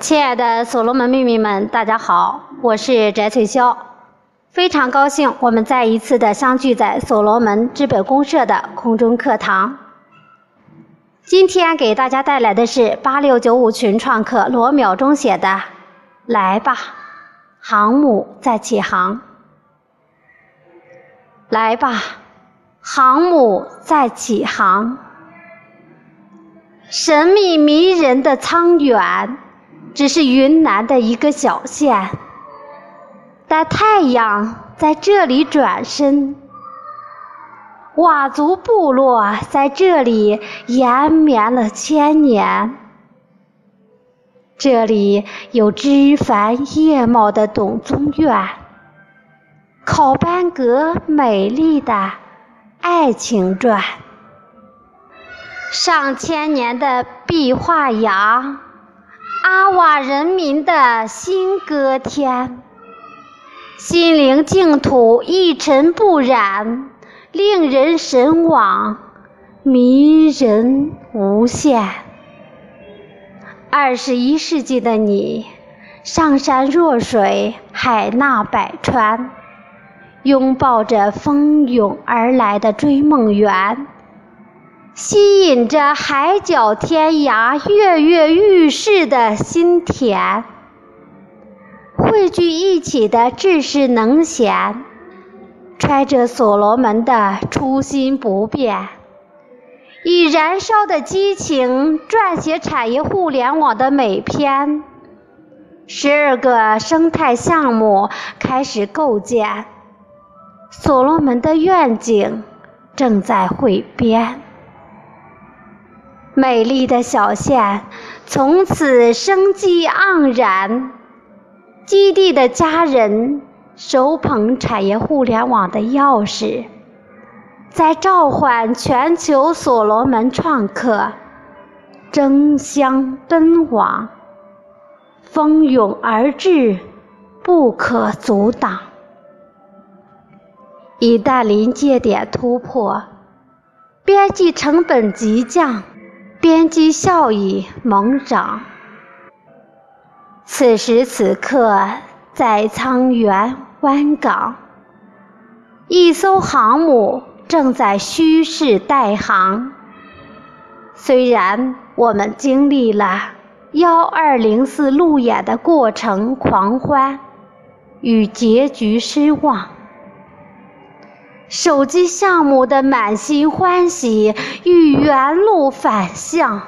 [0.00, 3.76] 亲爱的所罗门秘密们，大家好，我是翟翠霄，
[4.52, 9.76] 非常高兴我们再一次的相聚在所罗门资本公社的空中课堂。
[11.24, 15.48] 今天给大家带来的是八六九五群创客罗淼中写的
[16.26, 16.76] 《来吧，
[17.58, 19.16] 航母在起航》。
[21.48, 22.00] 来吧，
[22.80, 24.96] 航母在起航，
[26.88, 29.38] 神秘迷人的苍远。
[29.98, 32.10] 只是云南的一个小县，
[33.48, 36.36] 但太阳在这里转身，
[37.96, 42.76] 佤族部落在这里延绵了千年。
[44.56, 48.48] 这里有枝繁叶茂的董宗院，
[49.84, 52.12] 考班格美丽的
[52.80, 53.82] 爱情传，
[55.72, 58.60] 上千年的壁画崖。
[59.42, 62.60] 阿瓦人民的新歌天，
[63.78, 66.90] 心灵净土一尘不染，
[67.30, 68.98] 令人神往，
[69.62, 71.88] 迷人无限。
[73.70, 75.46] 二十一世纪的你，
[76.02, 79.30] 上善若水，海纳百川，
[80.24, 83.86] 拥抱着蜂拥而来的追梦缘。
[84.98, 90.42] 吸引着海角天涯、跃跃欲试的心田，
[91.96, 94.82] 汇聚一起的志士能贤，
[95.78, 98.88] 揣着所罗门的初心不变，
[100.04, 104.82] 以燃烧的激情撰写产业互联网的美篇。
[105.86, 108.10] 十二个生态项目
[108.40, 109.64] 开始构建，
[110.72, 112.42] 所罗门的愿景
[112.96, 114.40] 正在汇编。
[116.38, 117.82] 美丽的小县
[118.24, 120.92] 从此生机盎然，
[121.84, 123.42] 基地的家人
[123.74, 126.66] 手捧产业互联网的钥匙，
[127.70, 131.10] 在召唤全球所罗门创客
[132.12, 134.08] 争相奔往，
[135.22, 136.78] 蜂拥而至，
[137.42, 138.78] 不可阻挡。
[141.00, 143.02] 一旦临界点突破，
[144.04, 145.82] 边际成本急降。
[146.40, 148.60] 边际效益猛涨。
[150.44, 151.78] 此时此刻，
[152.32, 154.56] 在沧源湾港，
[155.88, 159.72] 一艘航母正在蓄势待航。
[160.94, 163.32] 虽然我们经历了
[163.72, 167.18] 幺二零四路演的过程狂欢
[168.00, 169.77] 与结局失望。
[171.48, 176.60] 手机项目的满心欢喜与原路返向，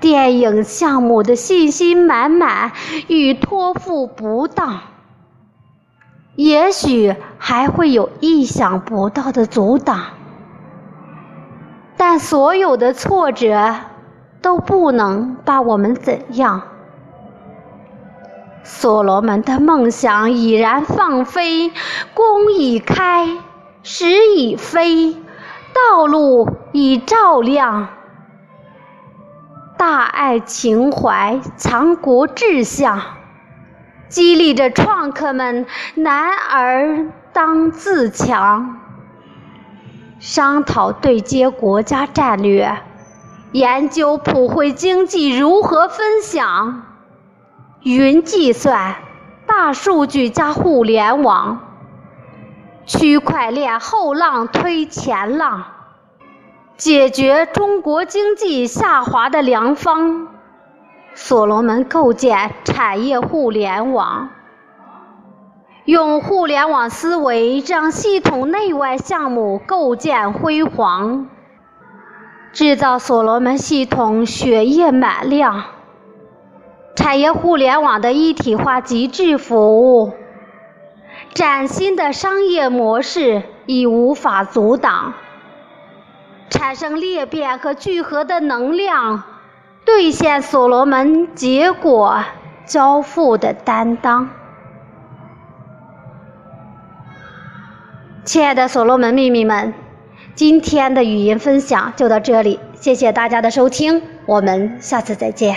[0.00, 2.72] 电影项目的信心满满
[3.06, 4.80] 与托付不当，
[6.36, 10.04] 也许还会有意想不到的阻挡，
[11.96, 13.74] 但所有的挫折
[14.42, 16.62] 都不能把我们怎样。
[18.64, 21.72] 所罗门的梦想已然放飞，
[22.14, 23.38] 弓已开，
[23.82, 25.16] 矢已飞，
[25.72, 27.88] 道路已照亮。
[29.76, 33.00] 大爱情怀，强国志向，
[34.08, 38.80] 激励着创客们男儿当自强。
[40.18, 42.76] 商讨对接国家战略，
[43.52, 46.82] 研究普惠经济如何分享。
[47.82, 48.96] 云计算、
[49.46, 51.60] 大数据加互联网，
[52.86, 55.64] 区块链后浪推前浪，
[56.76, 60.26] 解决中国经济下滑的良方。
[61.14, 64.28] 所罗门构建产业互联网，
[65.84, 71.28] 用互联网思维让系统内外项目构建辉煌，
[72.52, 75.64] 制造所罗门系统血液满量。
[77.08, 80.12] 产业互联网的一体化极致服务，
[81.32, 85.14] 崭新的商业模式已无法阻挡，
[86.50, 89.22] 产生裂变和聚合的能量，
[89.86, 92.24] 兑现所罗门结果
[92.66, 94.28] 交付的担当。
[98.22, 99.72] 亲爱的所罗门秘密们，
[100.34, 105.56] 今天的语音分享就到这里，谢谢大家的收听，我们下次再见。